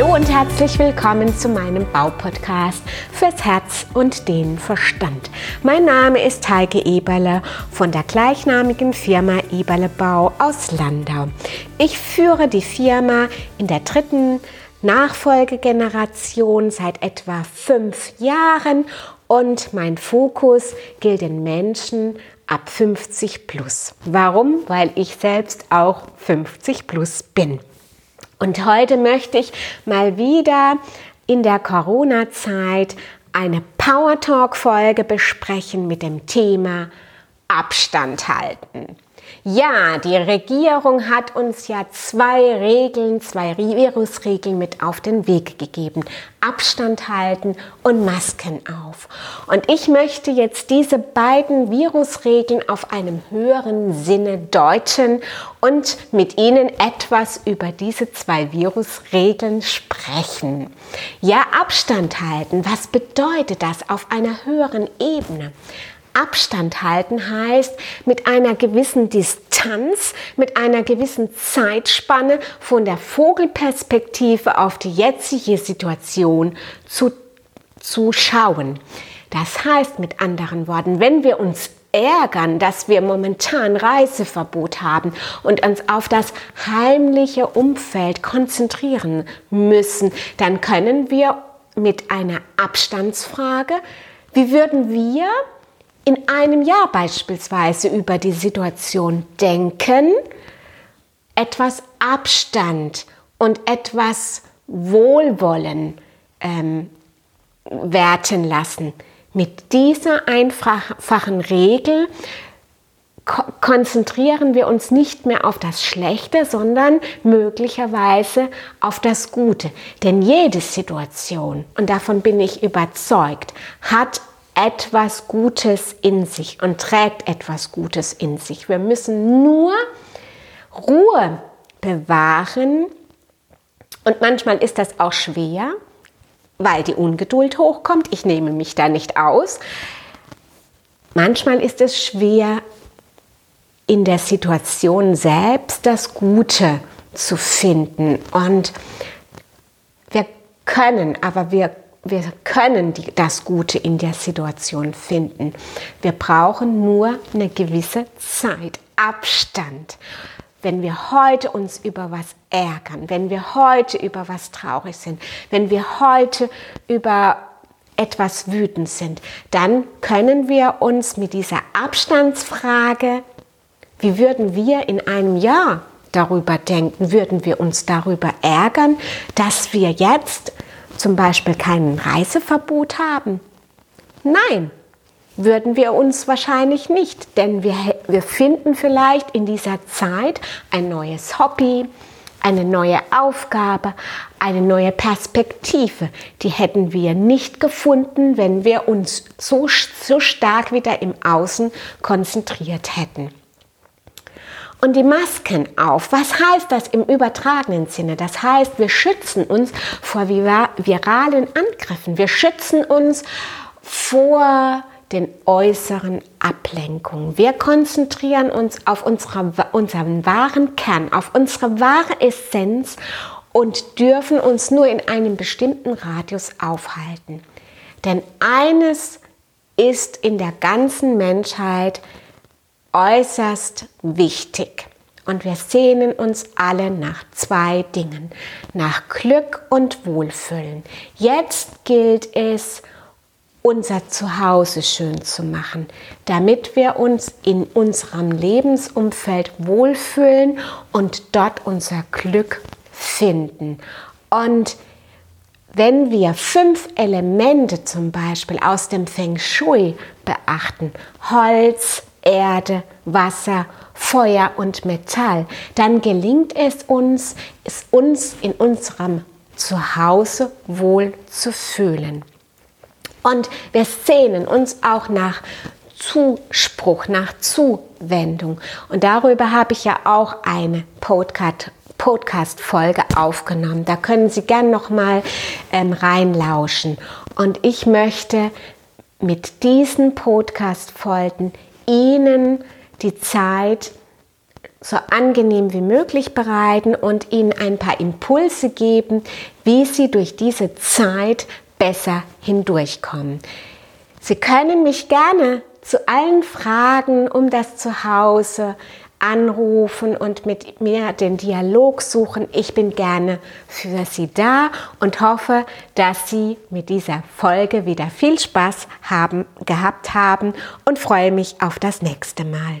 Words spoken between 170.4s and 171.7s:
wir uns mit dieser